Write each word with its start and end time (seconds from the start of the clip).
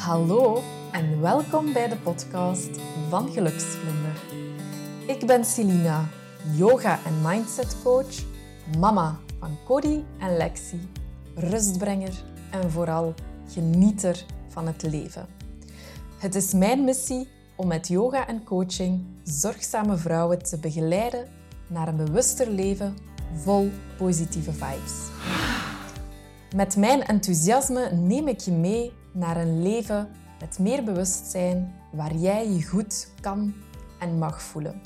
Hallo 0.00 0.62
en 0.92 1.20
welkom 1.20 1.72
bij 1.72 1.88
de 1.88 1.96
podcast 1.96 2.68
van 3.08 3.30
Geluksvlinder. 3.32 4.22
Ik 5.06 5.26
ben 5.26 5.44
Celina, 5.44 6.08
yoga- 6.56 6.98
en 7.04 7.20
mindset 7.22 7.76
coach, 7.82 8.24
mama 8.78 9.18
van 9.38 9.58
Cody 9.66 10.02
en 10.18 10.36
Lexi, 10.36 10.88
rustbrenger 11.34 12.24
en 12.50 12.70
vooral 12.70 13.14
genieter 13.48 14.24
van 14.48 14.66
het 14.66 14.82
leven. 14.82 15.26
Het 16.18 16.34
is 16.34 16.52
mijn 16.52 16.84
missie 16.84 17.28
om 17.56 17.66
met 17.66 17.88
yoga 17.88 18.26
en 18.26 18.44
coaching 18.44 19.04
zorgzame 19.24 19.96
vrouwen 19.96 20.42
te 20.42 20.58
begeleiden 20.58 21.28
naar 21.66 21.88
een 21.88 21.96
bewuster 21.96 22.50
leven 22.50 22.96
vol 23.34 23.70
positieve 23.98 24.52
vibes. 24.52 25.08
Met 26.56 26.76
mijn 26.76 27.02
enthousiasme 27.02 27.90
neem 27.92 28.28
ik 28.28 28.40
je 28.40 28.52
mee 28.52 28.92
naar 29.12 29.36
een 29.36 29.62
leven 29.62 30.08
met 30.40 30.58
meer 30.58 30.84
bewustzijn 30.84 31.74
waar 31.92 32.14
jij 32.14 32.50
je 32.50 32.66
goed 32.66 33.08
kan 33.20 33.54
en 33.98 34.18
mag 34.18 34.42
voelen. 34.42 34.80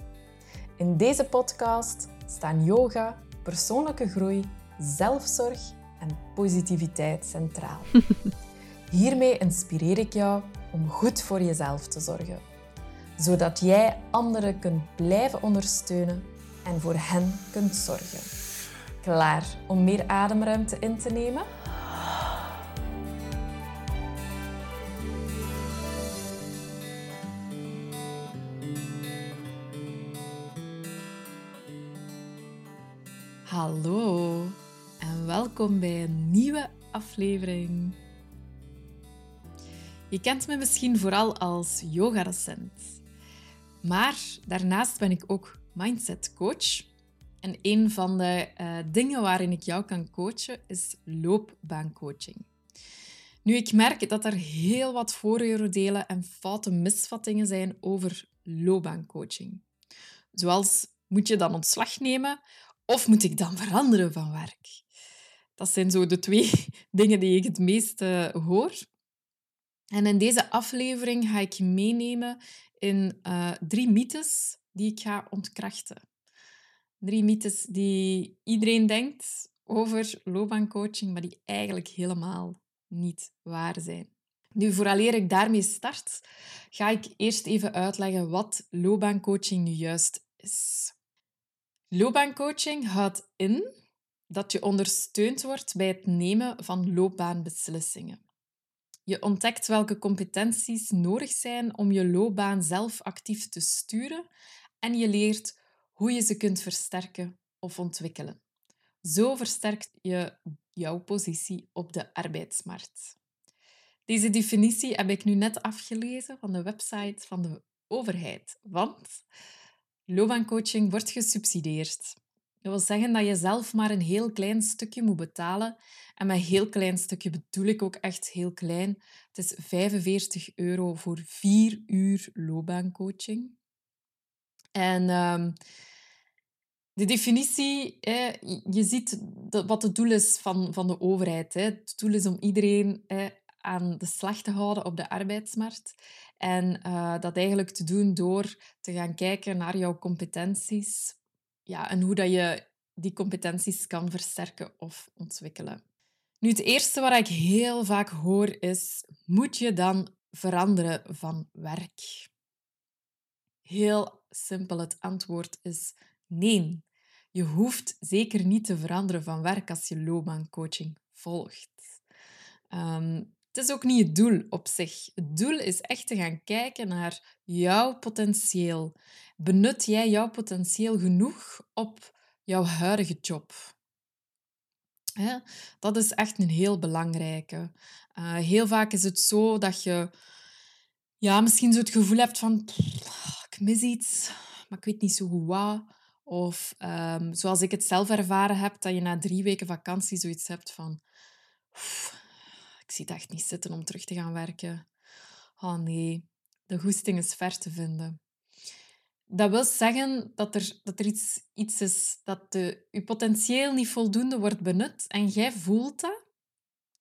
In 0.77 0.97
deze 0.97 1.25
podcast 1.25 2.09
staan 2.27 2.65
yoga, 2.65 3.19
persoonlijke 3.43 4.09
groei, 4.09 4.45
zelfzorg 4.79 5.61
en 6.01 6.09
positiviteit 6.35 7.25
centraal. 7.25 7.81
Hiermee 8.91 9.39
inspireer 9.39 9.99
ik 9.99 10.13
jou 10.13 10.43
om 10.73 10.89
goed 10.89 11.23
voor 11.23 11.43
jezelf 11.43 11.87
te 11.89 12.01
zorgen, 12.01 12.39
zodat 13.17 13.61
jij 13.61 13.97
anderen 14.11 14.59
kunt 14.59 14.83
blijven 14.97 15.43
ondersteunen 15.43 16.23
en 16.65 16.81
voor 16.81 16.95
hen 16.97 17.39
kunt 17.53 17.77
zorgen. 17.77 18.19
Klaar 19.03 19.47
om 19.67 19.85
meer 19.85 20.05
ademruimte 20.07 20.77
in 20.79 20.99
te 20.99 21.11
nemen? 21.11 21.43
Hallo 33.65 34.47
en 34.99 35.27
welkom 35.27 35.81
bij 35.81 36.03
een 36.03 36.31
nieuwe 36.31 36.71
aflevering. 36.93 37.95
Je 40.09 40.21
kent 40.21 40.47
me 40.47 40.57
misschien 40.57 40.99
vooral 40.99 41.37
als 41.37 41.83
yogadocent. 41.91 43.03
Maar 43.83 44.17
daarnaast 44.47 44.99
ben 44.99 45.11
ik 45.11 45.25
ook 45.27 45.59
mindset 45.73 46.33
coach. 46.35 46.83
En 47.41 47.59
een 47.63 47.91
van 47.91 48.19
de 48.19 48.49
uh, 48.61 48.79
dingen 48.87 49.23
waarin 49.23 49.53
ik 49.53 49.63
jou 49.63 49.85
kan 49.85 50.11
coachen 50.11 50.59
is 50.67 50.97
loopbaancoaching. 51.05 52.45
Nu, 53.43 53.55
ik 53.57 53.73
merk 53.73 54.09
dat 54.09 54.25
er 54.25 54.35
heel 54.35 54.93
wat 54.93 55.15
vooroordelen 55.15 56.07
en 56.07 56.25
foute 56.25 56.71
misvattingen 56.71 57.47
zijn 57.47 57.77
over 57.81 58.29
loopbaancoaching. 58.43 59.61
Zoals, 60.33 60.87
moet 61.07 61.29
je 61.29 61.37
dan 61.37 61.55
ontslag 61.55 62.01
nemen 62.01 62.41
of 62.85 63.09
moet 63.09 63.23
ik 63.23 63.37
dan 63.37 63.57
veranderen 63.57 64.13
van 64.13 64.33
werk? 64.33 64.83
Dat 65.55 65.69
zijn 65.69 65.91
zo 65.91 66.07
de 66.07 66.19
twee 66.19 66.51
dingen 66.91 67.21
die 67.21 67.37
ik 67.37 67.45
het 67.45 67.59
meest 67.59 68.01
hoor. 68.33 68.73
En 69.87 70.07
in 70.07 70.19
deze 70.19 70.51
aflevering 70.51 71.29
ga 71.29 71.39
ik 71.39 71.53
je 71.53 71.65
meenemen 71.65 72.39
in 72.79 73.19
uh, 73.23 73.51
drie 73.51 73.91
mythes 73.91 74.59
die 74.73 74.91
ik 74.91 75.01
ga 75.01 75.27
ontkrachten. 75.31 76.09
Drie 76.99 77.25
mythes 77.25 77.63
die 77.63 78.39
iedereen 78.43 78.87
denkt 78.87 79.53
over 79.65 80.21
loopbaancoaching, 80.25 81.13
maar 81.13 81.23
die 81.23 81.43
eigenlijk 81.45 81.89
helemaal 81.89 82.61
niet 82.89 83.33
waar 83.43 83.81
zijn. 83.81 84.09
Nu, 84.49 84.73
vooraleer 84.73 85.15
ik 85.15 85.29
daarmee 85.29 85.63
start, 85.63 86.21
ga 86.71 86.91
ik 86.91 87.07
eerst 87.17 87.47
even 87.47 87.73
uitleggen 87.73 88.31
wat 88.31 88.67
loopbaancoaching 88.71 89.65
nu 89.65 89.71
juist 89.71 90.27
is. 90.37 90.93
Loopbaancoaching 91.97 92.87
houdt 92.87 93.29
in 93.37 93.75
dat 94.27 94.53
je 94.53 94.63
ondersteund 94.63 95.43
wordt 95.43 95.75
bij 95.77 95.87
het 95.87 96.07
nemen 96.07 96.65
van 96.65 96.95
loopbaanbeslissingen. 96.95 98.21
Je 99.05 99.23
ontdekt 99.23 99.67
welke 99.67 99.99
competenties 99.99 100.91
nodig 100.91 101.31
zijn 101.31 101.79
om 101.79 101.93
je 101.93 102.09
loopbaan 102.09 102.63
zelf 102.63 103.03
actief 103.03 103.49
te 103.49 103.61
sturen 103.61 104.27
en 104.79 104.99
je 104.99 105.09
leert 105.09 105.59
hoe 105.93 106.13
je 106.13 106.21
ze 106.21 106.37
kunt 106.37 106.61
versterken 106.61 107.39
of 107.59 107.79
ontwikkelen. 107.79 108.41
Zo 109.03 109.35
versterkt 109.35 109.91
je 110.03 110.37
jouw 110.73 110.99
positie 110.99 111.69
op 111.73 111.93
de 111.93 112.15
arbeidsmarkt. 112.15 113.19
Deze 114.05 114.31
definitie 114.31 114.95
heb 114.95 115.09
ik 115.09 115.25
nu 115.25 115.35
net 115.35 115.63
afgelezen 115.63 116.39
van 116.39 116.53
de 116.53 116.63
website 116.63 117.27
van 117.27 117.43
de 117.43 117.63
overheid, 117.87 118.59
want 118.63 119.25
loopbaancoaching 120.05 120.91
wordt 120.91 121.11
gesubsidieerd. 121.11 122.15
Dat 122.61 122.73
wil 122.73 122.79
zeggen 122.79 123.13
dat 123.13 123.27
je 123.27 123.37
zelf 123.37 123.73
maar 123.73 123.91
een 123.91 124.01
heel 124.01 124.33
klein 124.33 124.63
stukje 124.63 125.03
moet 125.03 125.17
betalen. 125.17 125.77
En 126.15 126.27
met 126.27 126.41
heel 126.41 126.69
klein 126.69 126.99
stukje 126.99 127.31
bedoel 127.31 127.67
ik 127.67 127.83
ook 127.83 127.95
echt 127.95 128.29
heel 128.29 128.53
klein. 128.53 129.03
Het 129.33 129.39
is 129.39 129.55
45 129.57 130.51
euro 130.55 130.95
voor 130.95 131.23
vier 131.27 131.83
uur 131.87 132.29
loopbaancoaching. 132.33 133.51
En 134.73 135.11
um, 135.11 135.53
de 136.93 137.05
definitie, 137.05 137.99
je 138.71 138.85
ziet 138.85 139.21
wat 139.67 139.83
het 139.83 139.95
doel 139.95 140.11
is 140.11 140.39
van, 140.39 140.75
van 140.75 140.87
de 140.87 141.01
overheid. 141.01 141.55
Het 141.55 141.93
doel 141.97 142.15
is 142.15 142.27
om 142.27 142.37
iedereen 142.41 143.05
aan 143.59 143.99
de 143.99 144.07
slag 144.07 144.43
te 144.43 144.51
houden 144.51 144.85
op 144.85 144.97
de 144.97 145.09
arbeidsmarkt. 145.09 145.95
En 146.45 146.81
uh, 146.87 147.21
dat 147.21 147.37
eigenlijk 147.37 147.71
te 147.71 147.85
doen 147.85 148.15
door 148.15 148.57
te 148.81 148.93
gaan 148.93 149.15
kijken 149.15 149.57
naar 149.57 149.77
jouw 149.77 149.99
competenties 149.99 151.15
ja, 151.63 151.91
en 151.91 152.01
hoe 152.01 152.15
dat 152.15 152.31
je 152.31 152.67
die 152.95 153.13
competenties 153.13 153.87
kan 153.87 154.11
versterken 154.11 154.73
of 154.79 155.11
ontwikkelen. 155.15 155.83
Nu, 156.39 156.49
het 156.49 156.61
eerste 156.61 157.01
wat 157.01 157.13
ik 157.13 157.27
heel 157.27 157.85
vaak 157.85 158.09
hoor 158.09 158.57
is: 158.63 159.05
moet 159.25 159.57
je 159.57 159.73
dan 159.73 160.15
veranderen 160.31 161.17
van 161.17 161.49
werk? 161.53 162.29
Heel 163.63 164.23
simpel, 164.31 164.79
het 164.79 164.97
antwoord 165.01 165.59
is 165.63 165.95
nee. 166.27 166.85
Je 167.31 167.43
hoeft 167.43 167.97
zeker 168.01 168.45
niet 168.45 168.65
te 168.65 168.77
veranderen 168.77 169.23
van 169.23 169.43
werk 169.43 169.71
als 169.71 169.89
je 169.89 170.01
loopbaancoaching 170.01 170.99
volgt. 171.13 172.03
Um, 172.69 173.35
het 173.55 173.65
is 173.65 173.73
ook 173.73 173.85
niet 173.85 174.07
het 174.07 174.17
doel 174.17 174.43
op 174.49 174.69
zich. 174.69 175.11
Het 175.15 175.37
doel 175.37 175.59
is 175.59 175.81
echt 175.81 176.07
te 176.07 176.17
gaan 176.17 176.45
kijken 176.45 176.89
naar 176.89 177.39
jouw 177.45 177.99
potentieel. 177.99 178.97
Benut 179.37 179.85
jij 179.85 180.11
jouw 180.11 180.31
potentieel 180.31 180.99
genoeg 180.99 181.61
op 181.75 182.17
jouw 182.45 182.65
huidige 182.65 183.19
job? 183.21 183.53
Dat 185.79 185.97
is 185.97 186.11
echt 186.11 186.39
een 186.39 186.49
heel 186.49 186.79
belangrijke. 186.79 187.73
Uh, 188.15 188.35
heel 188.35 188.67
vaak 188.67 188.93
is 188.93 189.03
het 189.03 189.21
zo 189.21 189.59
dat 189.59 189.83
je 189.83 190.11
ja, 191.19 191.41
misschien 191.41 191.73
zo 191.73 191.79
het 191.79 191.91
gevoel 191.91 192.19
hebt 192.19 192.39
van 192.39 192.69
ik 193.51 193.61
mis 193.61 193.81
iets, 193.81 194.31
maar 194.69 194.79
ik 194.79 194.85
weet 194.85 195.01
niet 195.01 195.15
zo 195.15 195.29
goed 195.29 195.47
wat. 195.47 195.85
Of 196.25 196.75
um, 196.79 197.35
zoals 197.35 197.63
ik 197.63 197.71
het 197.71 197.85
zelf 197.85 198.11
ervaren 198.11 198.59
heb, 198.59 198.81
dat 198.81 198.95
je 198.95 199.01
na 199.01 199.19
drie 199.19 199.43
weken 199.43 199.67
vakantie 199.67 200.19
zoiets 200.19 200.49
hebt 200.49 200.73
van 200.73 201.01
zie 202.95 203.05
het 203.05 203.15
echt 203.15 203.31
niet 203.31 203.45
zitten 203.45 203.73
om 203.73 203.85
terug 203.85 204.05
te 204.05 204.15
gaan 204.15 204.33
werken. 204.33 204.89
Oh 205.57 205.79
nee, 205.79 206.29
de 206.67 206.79
goesting 206.79 207.19
is 207.19 207.35
ver 207.35 207.59
te 207.59 207.71
vinden. 207.71 208.21
Dat 209.27 209.51
wil 209.51 209.65
zeggen 209.65 210.33
dat 210.35 210.55
er, 210.55 210.81
dat 210.83 211.01
er 211.01 211.07
iets, 211.07 211.41
iets 211.55 211.81
is 211.81 212.21
dat 212.25 212.53
de, 212.53 212.87
je 212.91 213.05
potentieel 213.05 213.73
niet 213.73 213.89
voldoende 213.89 214.39
wordt 214.39 214.61
benut 214.61 215.07
en 215.07 215.27
jij 215.27 215.53
voelt 215.53 216.01
dat. 216.01 216.23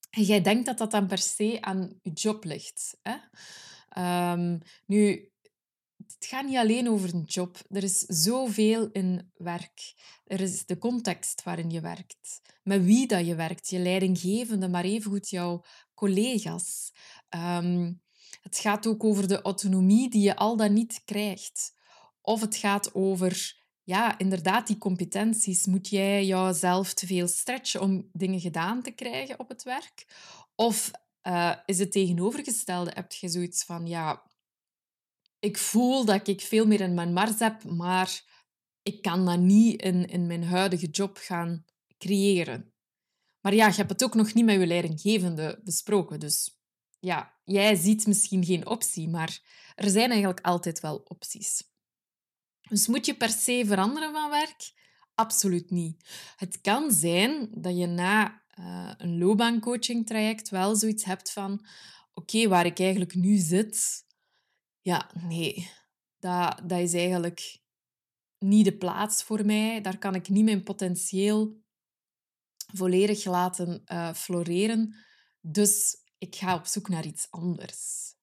En 0.10 0.24
jij 0.24 0.42
denkt 0.42 0.66
dat 0.66 0.78
dat 0.78 0.92
dan 0.92 1.08
per 1.08 1.18
se 1.18 1.58
aan 1.62 2.00
je 2.02 2.12
job 2.12 2.44
ligt. 2.44 2.98
Hè? 3.02 3.16
Um, 4.32 4.62
nu, 4.86 5.32
het 6.24 6.32
gaat 6.32 6.46
niet 6.46 6.58
alleen 6.58 6.90
over 6.90 7.14
een 7.14 7.24
job. 7.26 7.58
Er 7.70 7.84
is 7.84 8.00
zoveel 8.00 8.90
in 8.92 9.32
werk. 9.34 9.94
Er 10.26 10.42
is 10.42 10.66
de 10.66 10.78
context 10.78 11.44
waarin 11.44 11.70
je 11.70 11.82
werkt, 11.82 12.42
met 12.64 12.84
wie 12.84 13.08
dat 13.08 13.26
je 13.26 13.36
werkt, 13.36 13.70
je 13.70 13.80
leidinggevende, 13.80 14.68
maar 14.68 14.84
evengoed 14.84 15.30
jouw 15.30 15.64
collega's. 15.94 16.92
Um, 17.30 18.02
het 18.42 18.58
gaat 18.58 18.88
ook 18.88 19.04
over 19.04 19.28
de 19.28 19.42
autonomie 19.42 20.10
die 20.10 20.22
je 20.22 20.36
al 20.36 20.58
dan 20.58 20.74
niet 20.74 21.02
krijgt. 21.06 21.74
Of 22.22 22.42
het 22.42 22.56
gaat 22.56 22.94
over, 22.94 23.64
ja, 23.84 24.18
inderdaad, 24.18 24.68
die 24.68 24.78
competenties. 24.78 25.66
Moet 25.66 25.90
jij 25.90 26.26
jouzelf 26.26 26.94
te 26.94 27.08
veel 27.08 27.28
stretchen 27.28 27.82
om 27.82 28.10
dingen 28.12 28.40
gedaan 28.40 28.82
te 28.82 28.92
krijgen 28.92 29.40
op 29.40 29.50
het 29.50 29.64
werk? 29.64 30.08
Of 30.56 30.92
uh, 31.24 31.56
is 31.66 31.80
het 31.80 31.92
tegenovergestelde? 31.92 32.92
Heb 32.94 33.12
je 33.12 33.30
zoiets 33.30 33.64
van, 33.64 33.88
ja, 33.88 34.24
ik 35.44 35.58
voel 35.58 36.06
dat 36.06 36.28
ik 36.28 36.42
veel 36.42 36.66
meer 36.66 36.82
in 36.82 36.94
mijn 36.94 37.14
mars 37.14 37.40
heb, 37.40 37.64
maar 37.64 38.24
ik 38.82 39.02
kan 39.02 39.26
dat 39.26 39.40
niet 39.40 39.82
in, 39.82 40.06
in 40.06 40.28
mijn 40.28 40.44
huidige 40.44 40.88
job 40.88 41.18
gaan 41.18 41.66
creëren. 41.98 42.74
Maar 43.42 43.54
ja, 43.54 43.68
je 43.68 43.74
hebt 43.74 43.90
het 43.90 44.04
ook 44.04 44.14
nog 44.14 44.34
niet 44.34 44.46
met 44.46 44.60
je 44.60 44.68
leidinggevende 44.68 45.62
besproken, 45.64 46.20
dus 46.20 46.60
ja, 47.00 47.40
jij 47.44 47.76
ziet 47.76 48.08
misschien 48.08 48.46
geen 48.46 48.68
optie, 48.68 49.10
maar 49.10 49.40
er 49.76 49.90
zijn 49.90 50.10
eigenlijk 50.10 50.46
altijd 50.46 50.80
wel 50.80 50.98
opties. 50.98 51.64
Dus 52.70 52.88
moet 52.88 53.06
je 53.06 53.16
per 53.16 53.30
se 53.30 53.64
veranderen 53.66 54.12
van 54.12 54.30
werk? 54.30 54.72
Absoluut 55.16 55.72
niet. 55.72 56.10
Het 56.36 56.62
kan 56.62 56.92
zijn 56.92 57.48
dat 57.52 57.78
je 57.78 57.88
na 57.88 58.44
uh, 58.60 58.94
een 58.98 59.18
loopbaancoaching 59.18 60.06
traject 60.06 60.50
wel 60.50 60.76
zoiets 60.76 61.04
hebt 61.04 61.32
van 61.32 61.66
oké, 62.14 62.48
waar 62.48 62.66
ik 62.66 62.80
eigenlijk 62.80 63.16
nu 63.16 63.38
zit, 63.38 64.03
ja, 64.84 65.10
nee, 65.14 65.70
dat, 66.20 66.62
dat 66.66 66.80
is 66.80 66.94
eigenlijk 66.94 67.62
niet 68.38 68.66
de 68.66 68.78
plaats 68.78 69.24
voor 69.24 69.46
mij. 69.46 69.82
Daar 69.82 69.98
kan 69.98 70.16
ik 70.16 70.30
niet 70.30 70.46
mijn 70.46 70.64
potentieel 70.64 71.62
volledig 72.74 73.26
laten 73.26 73.82
uh, 73.86 74.14
floreren. 74.14 74.96
Dus 75.42 75.96
ik 76.18 76.36
ga 76.36 76.56
op 76.56 76.66
zoek 76.66 76.90
naar 76.90 77.06
iets 77.06 77.28
anders. 77.30 78.14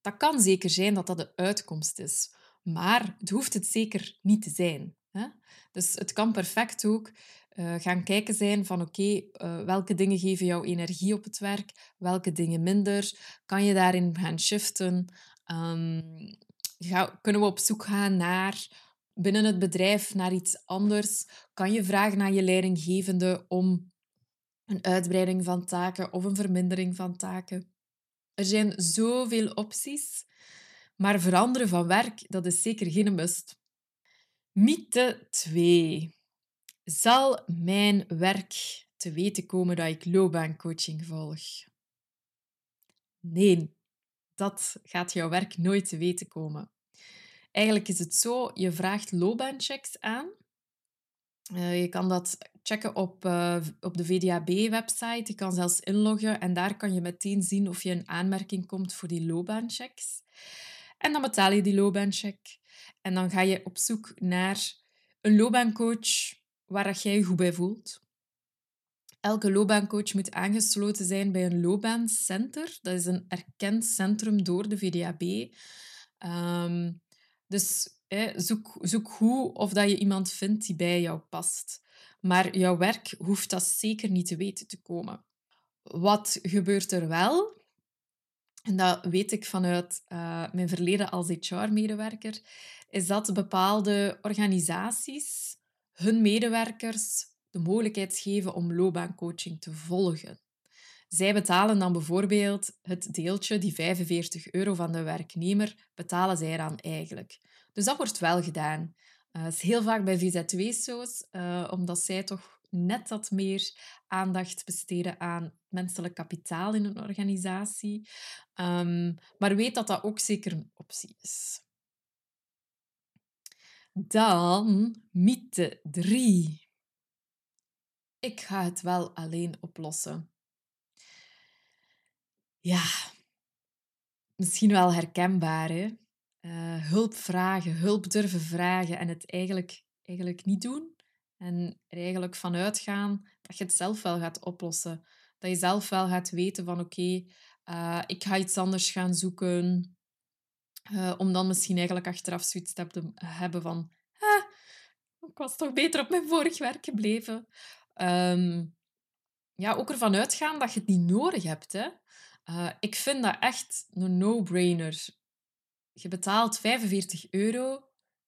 Dat 0.00 0.16
kan 0.16 0.40
zeker 0.40 0.70
zijn 0.70 0.94
dat 0.94 1.06
dat 1.06 1.18
de 1.18 1.32
uitkomst 1.36 1.98
is, 1.98 2.34
maar 2.62 3.16
het 3.18 3.30
hoeft 3.30 3.54
het 3.54 3.66
zeker 3.66 4.18
niet 4.22 4.42
te 4.42 4.50
zijn. 4.50 4.96
Hè? 5.10 5.26
Dus 5.72 5.94
het 5.94 6.12
kan 6.12 6.32
perfect 6.32 6.84
ook 6.84 7.10
uh, 7.54 7.74
gaan 7.78 8.04
kijken 8.04 8.34
zijn 8.34 8.66
van 8.66 8.80
oké, 8.80 9.22
eh, 9.32 9.64
welke 9.64 9.94
dingen 9.94 10.18
geven 10.18 10.46
jou 10.46 10.66
energie 10.66 11.14
op 11.14 11.24
het 11.24 11.38
werk, 11.38 11.92
welke 11.98 12.32
dingen 12.32 12.62
minder. 12.62 13.18
Kan 13.46 13.64
je 13.64 13.74
daarin 13.74 14.16
gaan 14.18 14.40
shiften? 14.40 15.14
Um, 15.52 16.02
kunnen 17.20 17.40
we 17.40 17.46
op 17.46 17.58
zoek 17.58 17.84
gaan 17.84 18.16
naar 18.16 18.68
binnen 19.14 19.44
het 19.44 19.58
bedrijf 19.58 20.14
naar 20.14 20.32
iets 20.32 20.66
anders? 20.66 21.26
Kan 21.54 21.72
je 21.72 21.84
vragen 21.84 22.20
aan 22.20 22.34
je 22.34 22.42
leidinggevende 22.42 23.44
om 23.48 23.92
een 24.64 24.84
uitbreiding 24.84 25.44
van 25.44 25.64
taken 25.64 26.12
of 26.12 26.24
een 26.24 26.36
vermindering 26.36 26.96
van 26.96 27.16
taken? 27.16 27.74
Er 28.34 28.44
zijn 28.44 28.72
zoveel 28.76 29.50
opties, 29.50 30.24
maar 30.96 31.20
veranderen 31.20 31.68
van 31.68 31.86
werk, 31.86 32.24
dat 32.28 32.46
is 32.46 32.62
zeker 32.62 32.90
geen 32.90 33.14
must. 33.14 33.56
Mythe 34.52 35.26
2. 35.30 36.18
Zal 36.84 37.42
mijn 37.46 38.04
werk 38.08 38.86
te 38.96 39.12
weten 39.12 39.46
komen 39.46 39.76
dat 39.76 39.86
ik 39.86 40.04
loopbaancoaching 40.04 41.06
volg? 41.06 41.40
Nee, 43.20 43.73
dat 44.34 44.76
gaat 44.82 45.12
jouw 45.12 45.28
werk 45.28 45.58
nooit 45.58 45.88
te 45.88 45.96
weten 45.96 46.28
komen. 46.28 46.70
Eigenlijk 47.52 47.88
is 47.88 47.98
het 47.98 48.14
zo, 48.14 48.50
je 48.54 48.72
vraagt 48.72 49.12
loopbaanchecks 49.12 50.00
aan. 50.00 50.26
Uh, 51.52 51.80
je 51.80 51.88
kan 51.88 52.08
dat 52.08 52.38
checken 52.62 52.96
op, 52.96 53.24
uh, 53.24 53.56
op 53.80 53.96
de 53.96 54.04
VDAB-website. 54.04 55.22
Je 55.24 55.34
kan 55.34 55.52
zelfs 55.52 55.80
inloggen 55.80 56.40
en 56.40 56.52
daar 56.52 56.76
kan 56.76 56.94
je 56.94 57.00
meteen 57.00 57.42
zien 57.42 57.68
of 57.68 57.82
je 57.82 57.90
een 57.90 58.08
aanmerking 58.08 58.66
komt 58.66 58.94
voor 58.94 59.08
die 59.08 59.26
loopbaanchecks. 59.26 60.22
En 60.98 61.12
dan 61.12 61.22
betaal 61.22 61.52
je 61.52 61.62
die 61.62 61.74
loopbaancheck. 61.74 62.58
En 63.00 63.14
dan 63.14 63.30
ga 63.30 63.40
je 63.40 63.60
op 63.64 63.78
zoek 63.78 64.12
naar 64.20 64.72
een 65.20 65.36
loopbaancoach 65.36 66.34
waar 66.64 66.98
jij 66.98 67.14
je 67.14 67.24
goed 67.24 67.36
bij 67.36 67.52
voelt. 67.52 68.03
Elke 69.24 69.52
loopbaancoach 69.52 70.14
moet 70.14 70.30
aangesloten 70.30 71.06
zijn 71.06 71.32
bij 71.32 71.46
een 71.46 71.60
loopbaancenter. 71.60 72.78
Dat 72.82 72.94
is 72.94 73.06
een 73.06 73.24
erkend 73.28 73.84
centrum 73.84 74.42
door 74.42 74.68
de 74.68 74.78
VDAB. 74.78 75.22
Um, 76.18 77.02
dus 77.46 77.88
zoek, 78.36 78.78
zoek 78.80 79.08
goed 79.10 79.54
of 79.54 79.72
dat 79.72 79.90
je 79.90 79.98
iemand 79.98 80.32
vindt 80.32 80.66
die 80.66 80.76
bij 80.76 81.00
jou 81.00 81.18
past. 81.18 81.82
Maar 82.20 82.56
jouw 82.56 82.76
werk 82.76 83.14
hoeft 83.18 83.50
dat 83.50 83.62
zeker 83.62 84.10
niet 84.10 84.26
te 84.26 84.36
weten 84.36 84.66
te 84.66 84.80
komen. 84.80 85.24
Wat 85.82 86.38
gebeurt 86.42 86.92
er 86.92 87.08
wel? 87.08 87.62
En 88.62 88.76
dat 88.76 89.04
weet 89.04 89.32
ik 89.32 89.44
vanuit 89.44 90.02
uh, 90.08 90.52
mijn 90.52 90.68
verleden 90.68 91.10
als 91.10 91.28
HR-medewerker, 91.28 92.40
is 92.88 93.06
dat 93.06 93.34
bepaalde 93.34 94.18
organisaties 94.22 95.56
hun 95.92 96.22
medewerkers 96.22 97.32
de 97.54 97.60
mogelijkheid 97.60 98.18
geven 98.18 98.54
om 98.54 98.74
loopbaancoaching 98.74 99.60
te 99.60 99.72
volgen. 99.72 100.40
Zij 101.08 101.32
betalen 101.32 101.78
dan 101.78 101.92
bijvoorbeeld 101.92 102.78
het 102.82 103.14
deeltje, 103.14 103.58
die 103.58 103.74
45 103.74 104.50
euro 104.50 104.74
van 104.74 104.92
de 104.92 105.02
werknemer, 105.02 105.88
betalen 105.94 106.36
zij 106.36 106.56
dan 106.56 106.78
eigenlijk. 106.78 107.40
Dus 107.72 107.84
dat 107.84 107.96
wordt 107.96 108.18
wel 108.18 108.42
gedaan. 108.42 108.94
Dat 109.32 109.42
uh, 109.42 109.48
is 109.48 109.60
heel 109.60 109.82
vaak 109.82 110.04
bij 110.04 110.18
VZW 110.18 110.60
uh, 111.32 111.68
omdat 111.70 111.98
zij 111.98 112.22
toch 112.22 112.60
net 112.70 113.08
wat 113.08 113.30
meer 113.30 113.72
aandacht 114.06 114.64
besteden 114.64 115.20
aan 115.20 115.52
menselijk 115.68 116.14
kapitaal 116.14 116.74
in 116.74 116.84
een 116.84 117.00
organisatie. 117.00 118.08
Um, 118.54 119.14
maar 119.38 119.56
weet 119.56 119.74
dat 119.74 119.86
dat 119.86 120.02
ook 120.02 120.18
zeker 120.18 120.52
een 120.52 120.70
optie 120.74 121.16
is. 121.20 121.62
Dan 123.92 124.96
mythe 125.10 125.80
3. 125.82 126.63
Ik 128.24 128.40
ga 128.40 128.64
het 128.64 128.80
wel 128.80 129.16
alleen 129.16 129.54
oplossen. 129.60 130.30
Ja, 132.60 132.82
misschien 134.34 134.70
wel 134.70 134.92
herkenbaar. 134.92 135.70
Uh, 135.70 136.88
hulp 136.90 137.14
vragen, 137.14 137.76
hulp 137.76 138.10
durven 138.10 138.40
vragen 138.40 138.98
en 138.98 139.08
het 139.08 139.30
eigenlijk, 139.30 139.84
eigenlijk 140.02 140.44
niet 140.44 140.62
doen. 140.62 140.96
En 141.36 141.80
er 141.88 141.98
eigenlijk 141.98 142.34
vanuit 142.34 142.78
gaan 142.78 143.28
dat 143.42 143.58
je 143.58 143.64
het 143.64 143.74
zelf 143.74 144.02
wel 144.02 144.18
gaat 144.18 144.44
oplossen. 144.44 145.06
Dat 145.38 145.50
je 145.50 145.56
zelf 145.56 145.88
wel 145.88 146.08
gaat 146.08 146.30
weten 146.30 146.64
van 146.64 146.80
oké, 146.80 147.24
eh, 147.64 148.02
ik 148.06 148.24
ga 148.24 148.36
iets 148.36 148.58
anders 148.58 148.90
gaan 148.90 149.14
zoeken. 149.14 149.96
Uh, 150.92 151.14
om 151.16 151.32
dan 151.32 151.46
misschien 151.46 151.76
eigenlijk 151.76 152.06
achteraf 152.06 152.42
zoiets 152.42 152.72
te 152.72 152.86
hebben 153.16 153.62
van 153.62 153.92
ik 155.28 155.38
was 155.38 155.56
toch 155.56 155.72
beter 155.72 156.00
op 156.00 156.08
mijn 156.08 156.28
vorig 156.28 156.58
werk 156.58 156.84
gebleven. 156.84 157.48
Um, 158.02 158.76
ja, 159.54 159.72
ook 159.72 159.90
ervan 159.90 160.14
uitgaan 160.14 160.58
dat 160.58 160.72
je 160.72 160.80
het 160.80 160.88
niet 160.88 161.10
nodig 161.10 161.42
hebt. 161.42 161.72
Hè. 161.72 161.88
Uh, 162.50 162.70
ik 162.80 162.94
vind 162.94 163.22
dat 163.22 163.36
echt 163.40 163.86
een 163.90 164.18
no-brainer. 164.18 165.06
Je 165.92 166.08
betaalt 166.08 166.58
45 166.58 167.30
euro 167.30 167.84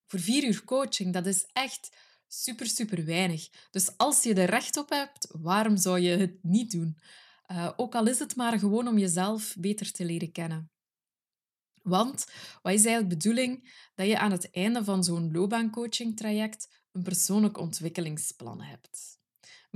voor 0.07 0.19
vier 0.19 0.43
uur 0.43 0.63
coaching. 0.63 1.13
Dat 1.13 1.25
is 1.25 1.49
echt 1.53 1.95
super, 2.27 2.67
super 2.67 3.05
weinig. 3.05 3.49
Dus 3.71 3.97
als 3.97 4.23
je 4.23 4.33
er 4.33 4.49
recht 4.49 4.77
op 4.77 4.89
hebt, 4.89 5.27
waarom 5.31 5.77
zou 5.77 5.99
je 5.99 6.17
het 6.17 6.43
niet 6.43 6.71
doen? 6.71 6.97
Uh, 7.51 7.71
ook 7.75 7.95
al 7.95 8.07
is 8.07 8.19
het 8.19 8.35
maar 8.35 8.59
gewoon 8.59 8.87
om 8.87 8.97
jezelf 8.97 9.55
beter 9.59 9.91
te 9.91 10.05
leren 10.05 10.31
kennen. 10.31 10.71
Want 11.81 12.25
wat 12.61 12.73
is 12.73 12.85
eigenlijk 12.85 13.09
de 13.09 13.15
bedoeling? 13.15 13.81
Dat 13.95 14.07
je 14.07 14.19
aan 14.19 14.31
het 14.31 14.51
einde 14.51 14.83
van 14.83 15.03
zo'n 15.03 15.31
loopbaancoaching-traject 15.31 16.67
een 16.91 17.03
persoonlijk 17.03 17.57
ontwikkelingsplan 17.57 18.61
hebt. 18.61 19.16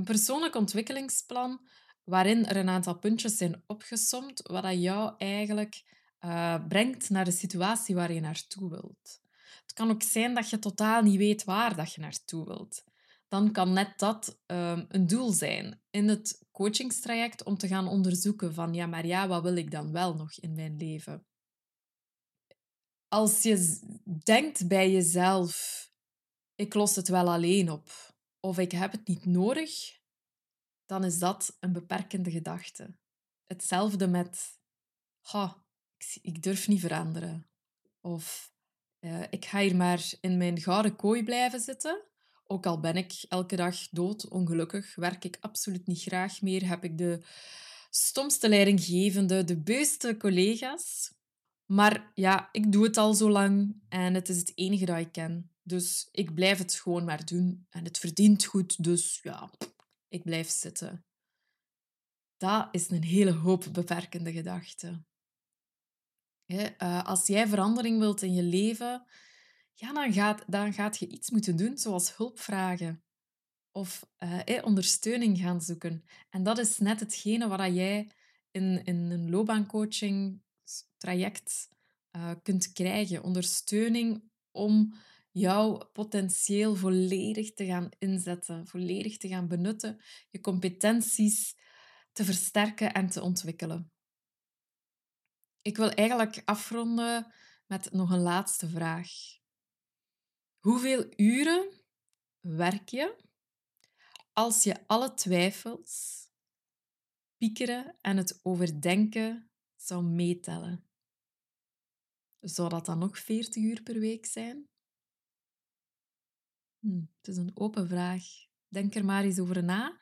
Een 0.01 0.07
persoonlijk 0.07 0.55
ontwikkelingsplan 0.55 1.67
waarin 2.03 2.45
er 2.45 2.55
een 2.55 2.69
aantal 2.69 2.99
puntjes 2.99 3.37
zijn 3.37 3.63
opgesomd, 3.67 4.41
wat 4.41 4.63
dat 4.63 4.81
jou 4.81 5.13
eigenlijk 5.17 5.83
uh, 6.19 6.67
brengt 6.67 7.09
naar 7.09 7.25
de 7.25 7.31
situatie 7.31 7.95
waar 7.95 8.13
je 8.13 8.19
naartoe 8.19 8.69
wilt. 8.69 9.21
Het 9.61 9.73
kan 9.73 9.89
ook 9.89 10.03
zijn 10.03 10.33
dat 10.33 10.49
je 10.49 10.59
totaal 10.59 11.01
niet 11.01 11.17
weet 11.17 11.43
waar 11.43 11.75
dat 11.75 11.93
je 11.93 12.01
naartoe 12.01 12.45
wilt. 12.45 12.83
Dan 13.27 13.51
kan 13.51 13.73
net 13.73 13.99
dat 13.99 14.39
um, 14.45 14.85
een 14.87 15.07
doel 15.07 15.31
zijn 15.31 15.81
in 15.89 16.07
het 16.07 16.45
coachingstraject 16.51 17.43
om 17.43 17.57
te 17.57 17.67
gaan 17.67 17.87
onderzoeken 17.87 18.53
van 18.53 18.73
ja, 18.73 18.85
maar 18.85 19.05
ja, 19.05 19.27
wat 19.27 19.43
wil 19.43 19.55
ik 19.55 19.71
dan 19.71 19.91
wel 19.91 20.15
nog 20.15 20.39
in 20.39 20.53
mijn 20.53 20.77
leven? 20.77 21.25
Als 23.07 23.41
je 23.41 23.79
denkt 24.23 24.67
bij 24.67 24.91
jezelf, 24.91 25.79
ik 26.55 26.73
los 26.73 26.95
het 26.95 27.07
wel 27.07 27.31
alleen 27.31 27.69
op 27.69 28.10
of 28.41 28.57
ik 28.57 28.71
heb 28.71 28.91
het 28.91 29.07
niet 29.07 29.25
nodig, 29.25 29.99
dan 30.85 31.03
is 31.03 31.19
dat 31.19 31.57
een 31.59 31.73
beperkende 31.73 32.31
gedachte. 32.31 32.95
Hetzelfde 33.45 34.07
met, 34.07 34.59
ik, 35.97 36.17
ik 36.21 36.43
durf 36.43 36.67
niet 36.67 36.79
veranderen. 36.79 37.47
Of 38.01 38.53
uh, 38.99 39.21
ik 39.29 39.45
ga 39.45 39.59
hier 39.59 39.75
maar 39.75 40.11
in 40.21 40.37
mijn 40.37 40.59
gouden 40.59 40.95
kooi 40.95 41.23
blijven 41.23 41.59
zitten. 41.59 42.03
Ook 42.43 42.65
al 42.65 42.79
ben 42.79 42.95
ik 42.95 43.25
elke 43.29 43.55
dag 43.55 43.89
dood, 43.89 44.27
ongelukkig, 44.27 44.95
werk 44.95 45.23
ik 45.23 45.37
absoluut 45.39 45.87
niet 45.87 46.01
graag 46.01 46.41
meer, 46.41 46.67
heb 46.67 46.83
ik 46.83 46.97
de 46.97 47.23
stomste 47.89 48.49
leidinggevende, 48.49 49.43
de 49.43 49.57
beuste 49.57 50.17
collega's. 50.17 51.13
Maar 51.65 52.11
ja, 52.13 52.49
ik 52.51 52.71
doe 52.71 52.83
het 52.83 52.97
al 52.97 53.13
zo 53.13 53.29
lang 53.29 53.81
en 53.89 54.13
het 54.13 54.29
is 54.29 54.37
het 54.37 54.51
enige 54.55 54.85
dat 54.85 54.97
ik 54.97 55.11
ken. 55.11 55.50
Dus 55.63 56.07
ik 56.11 56.33
blijf 56.33 56.57
het 56.57 56.73
gewoon 56.73 57.03
maar 57.03 57.25
doen. 57.25 57.65
En 57.69 57.83
het 57.83 57.97
verdient 57.97 58.45
goed, 58.45 58.83
dus 58.83 59.19
ja, 59.21 59.51
ik 60.07 60.23
blijf 60.23 60.49
zitten. 60.49 61.05
Dat 62.37 62.67
is 62.71 62.89
een 62.89 63.03
hele 63.03 63.31
hoop 63.31 63.67
beperkende 63.71 64.31
gedachten. 64.31 65.07
Eh, 66.45 67.03
als 67.03 67.27
jij 67.27 67.47
verandering 67.47 67.99
wilt 67.99 68.21
in 68.21 68.33
je 68.33 68.43
leven, 68.43 69.05
ja, 69.73 69.93
dan, 69.93 70.13
gaat, 70.13 70.43
dan 70.47 70.73
gaat 70.73 70.97
je 70.97 71.07
iets 71.07 71.29
moeten 71.29 71.55
doen, 71.55 71.77
zoals 71.77 72.17
hulp 72.17 72.39
vragen 72.39 73.03
of 73.71 74.09
uh, 74.19 74.63
ondersteuning 74.63 75.37
gaan 75.37 75.61
zoeken. 75.61 76.03
En 76.29 76.43
dat 76.43 76.57
is 76.57 76.77
net 76.77 76.99
hetgene 76.99 77.47
wat 77.47 77.59
jij 77.59 78.11
in, 78.51 78.83
in 78.83 78.95
een 79.11 79.29
loopbaancoaching 79.29 80.41
traject 80.97 81.69
uh, 82.15 82.31
kunt 82.43 82.71
krijgen. 82.71 83.23
Ondersteuning 83.23 84.23
om 84.51 84.93
jouw 85.31 85.89
potentieel 85.93 86.75
volledig 86.75 87.53
te 87.53 87.65
gaan 87.65 87.89
inzetten, 87.99 88.67
volledig 88.67 89.17
te 89.17 89.27
gaan 89.27 89.47
benutten, 89.47 90.01
je 90.29 90.41
competenties 90.41 91.55
te 92.11 92.25
versterken 92.25 92.93
en 92.93 93.09
te 93.09 93.21
ontwikkelen. 93.21 93.91
Ik 95.61 95.77
wil 95.77 95.89
eigenlijk 95.89 96.41
afronden 96.45 97.33
met 97.67 97.91
nog 97.91 98.11
een 98.11 98.21
laatste 98.21 98.69
vraag. 98.69 99.09
Hoeveel 100.59 101.13
uren 101.15 101.69
werk 102.39 102.89
je 102.89 103.29
als 104.33 104.63
je 104.63 104.87
alle 104.87 105.13
twijfels, 105.13 106.25
piekeren 107.37 107.97
en 108.01 108.17
het 108.17 108.39
overdenken 108.43 109.51
zou 109.75 110.03
meetellen? 110.03 110.85
Zou 112.39 112.69
dat 112.69 112.85
dan 112.85 112.99
nog 112.99 113.19
40 113.19 113.63
uur 113.63 113.83
per 113.83 113.99
week 113.99 114.25
zijn? 114.25 114.70
Hm, 116.81 117.01
het 117.17 117.27
is 117.27 117.37
een 117.37 117.51
open 117.53 117.87
vraag. 117.87 118.23
Denk 118.67 118.95
er 118.95 119.05
maar 119.05 119.23
eens 119.23 119.39
over 119.39 119.63
na. 119.63 119.99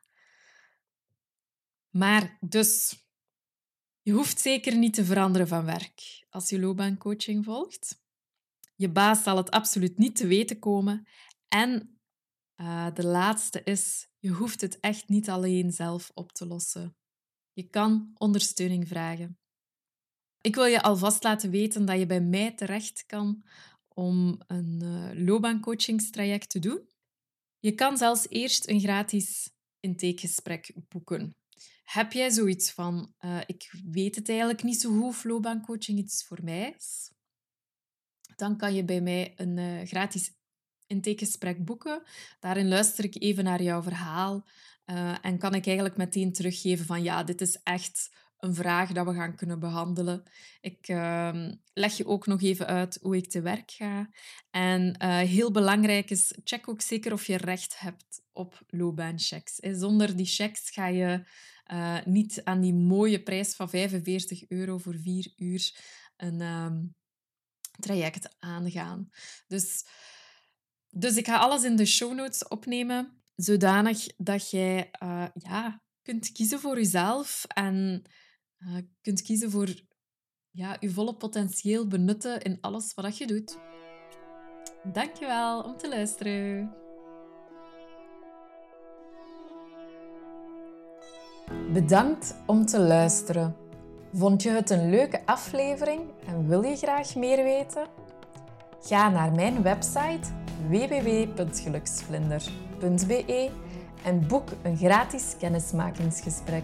Maar 1.89 2.37
dus, 2.41 3.03
je 4.01 4.11
hoeft 4.11 4.39
zeker 4.39 4.77
niet 4.77 4.93
te 4.93 5.05
veranderen 5.05 5.47
van 5.47 5.65
werk 5.65 6.25
als 6.29 6.49
je 6.49 6.59
loopbaancoaching 6.59 7.45
volgt. 7.45 8.03
Je 8.75 8.91
baas 8.91 9.23
zal 9.23 9.37
het 9.37 9.51
absoluut 9.51 9.97
niet 9.97 10.15
te 10.15 10.27
weten 10.27 10.59
komen. 10.59 11.07
En 11.47 11.99
uh, 12.55 12.93
de 12.93 13.05
laatste 13.05 13.63
is, 13.63 14.07
je 14.19 14.29
hoeft 14.29 14.61
het 14.61 14.79
echt 14.79 15.09
niet 15.09 15.29
alleen 15.29 15.71
zelf 15.71 16.11
op 16.13 16.31
te 16.31 16.47
lossen. 16.47 16.97
Je 17.53 17.69
kan 17.69 18.11
ondersteuning 18.13 18.87
vragen. 18.87 19.39
Ik 20.41 20.55
wil 20.55 20.65
je 20.65 20.81
alvast 20.81 21.23
laten 21.23 21.49
weten 21.49 21.85
dat 21.85 21.99
je 21.99 22.05
bij 22.05 22.21
mij 22.21 22.51
terecht 22.51 23.05
kan 23.05 23.43
om 23.99 24.41
een 24.47 24.79
uh, 24.83 25.25
loopbaancoachingstraject 25.25 26.49
te 26.49 26.59
doen. 26.59 26.89
Je 27.59 27.71
kan 27.75 27.97
zelfs 27.97 28.29
eerst 28.29 28.67
een 28.67 28.79
gratis 28.79 29.49
intakegesprek 29.79 30.71
boeken. 30.89 31.35
Heb 31.83 32.11
jij 32.11 32.29
zoiets 32.29 32.71
van, 32.71 33.13
uh, 33.19 33.39
ik 33.45 33.71
weet 33.91 34.15
het 34.15 34.29
eigenlijk 34.29 34.63
niet 34.63 34.81
zo 34.81 34.89
goed 34.91 35.03
of 35.03 35.23
loopbaancoaching 35.23 35.97
iets 35.97 36.23
voor 36.25 36.39
mij 36.43 36.75
is? 36.77 37.11
Dan 38.35 38.57
kan 38.57 38.73
je 38.73 38.83
bij 38.83 39.01
mij 39.01 39.33
een 39.35 39.57
uh, 39.57 39.87
gratis 39.87 40.33
intakegesprek 40.87 41.65
boeken. 41.65 42.03
Daarin 42.39 42.67
luister 42.67 43.03
ik 43.03 43.21
even 43.21 43.43
naar 43.43 43.63
jouw 43.63 43.81
verhaal 43.81 44.47
en 45.21 45.37
kan 45.37 45.53
ik 45.53 45.65
eigenlijk 45.65 45.97
meteen 45.97 46.33
teruggeven 46.33 46.85
van 46.85 47.03
ja, 47.03 47.23
dit 47.23 47.41
is 47.41 47.59
echt 47.63 48.09
een 48.39 48.55
vraag 48.55 48.91
dat 48.91 49.05
we 49.05 49.13
gaan 49.13 49.35
kunnen 49.35 49.59
behandelen. 49.59 50.23
Ik 50.61 50.87
uh, 50.87 51.49
leg 51.73 51.97
je 51.97 52.05
ook 52.05 52.25
nog 52.25 52.41
even 52.41 52.67
uit 52.67 52.99
hoe 53.01 53.17
ik 53.17 53.29
te 53.29 53.41
werk 53.41 53.71
ga. 53.71 54.09
En 54.51 54.95
uh, 55.03 55.17
heel 55.17 55.51
belangrijk 55.51 56.09
is, 56.09 56.37
check 56.43 56.69
ook 56.69 56.81
zeker 56.81 57.13
of 57.13 57.27
je 57.27 57.37
recht 57.37 57.79
hebt 57.79 58.21
op 58.31 58.61
loopbaanchecks. 58.67 59.55
Zonder 59.55 60.15
die 60.15 60.25
checks 60.25 60.69
ga 60.69 60.87
je 60.87 61.27
uh, 61.71 61.97
niet 62.05 62.41
aan 62.43 62.61
die 62.61 62.73
mooie 62.73 63.23
prijs 63.23 63.55
van 63.55 63.69
45 63.69 64.49
euro 64.49 64.77
voor 64.77 64.95
vier 64.95 65.33
uur 65.35 65.75
een 66.17 66.41
um, 66.41 66.95
traject 67.79 68.35
aangaan. 68.39 69.09
Dus, 69.47 69.85
dus 70.89 71.15
ik 71.15 71.25
ga 71.25 71.37
alles 71.37 71.63
in 71.63 71.75
de 71.75 71.85
show 71.85 72.13
notes 72.13 72.47
opnemen, 72.47 73.21
zodanig 73.35 74.07
dat 74.17 74.49
jij 74.49 74.91
uh, 75.03 75.25
ja, 75.33 75.83
kunt 76.01 76.31
kiezen 76.31 76.59
voor 76.59 76.75
jezelf 76.75 77.45
en 77.47 78.03
uh, 78.59 78.77
kunt 79.01 79.21
kiezen 79.21 79.51
voor 79.51 79.87
ja, 80.51 80.77
je 80.79 80.89
volle 80.89 81.15
potentieel 81.15 81.87
benutten 81.87 82.41
in 82.41 82.57
alles 82.61 82.93
wat 82.93 83.17
je 83.17 83.27
doet. 83.27 83.57
Dankjewel 84.83 85.61
om 85.61 85.77
te 85.77 85.89
luisteren. 85.89 86.73
Bedankt 91.73 92.35
om 92.45 92.65
te 92.65 92.79
luisteren. 92.79 93.55
Vond 94.13 94.43
je 94.43 94.49
het 94.49 94.69
een 94.69 94.89
leuke 94.89 95.25
aflevering 95.25 96.01
en 96.25 96.47
wil 96.47 96.63
je 96.63 96.75
graag 96.75 97.15
meer 97.15 97.43
weten? 97.43 97.87
Ga 98.81 99.09
naar 99.09 99.31
mijn 99.31 99.61
website 99.61 100.29
www.geluksvlinder.be 100.67 103.51
en 104.03 104.27
boek 104.27 104.49
een 104.63 104.77
gratis 104.77 105.35
kennismakingsgesprek. 105.39 106.63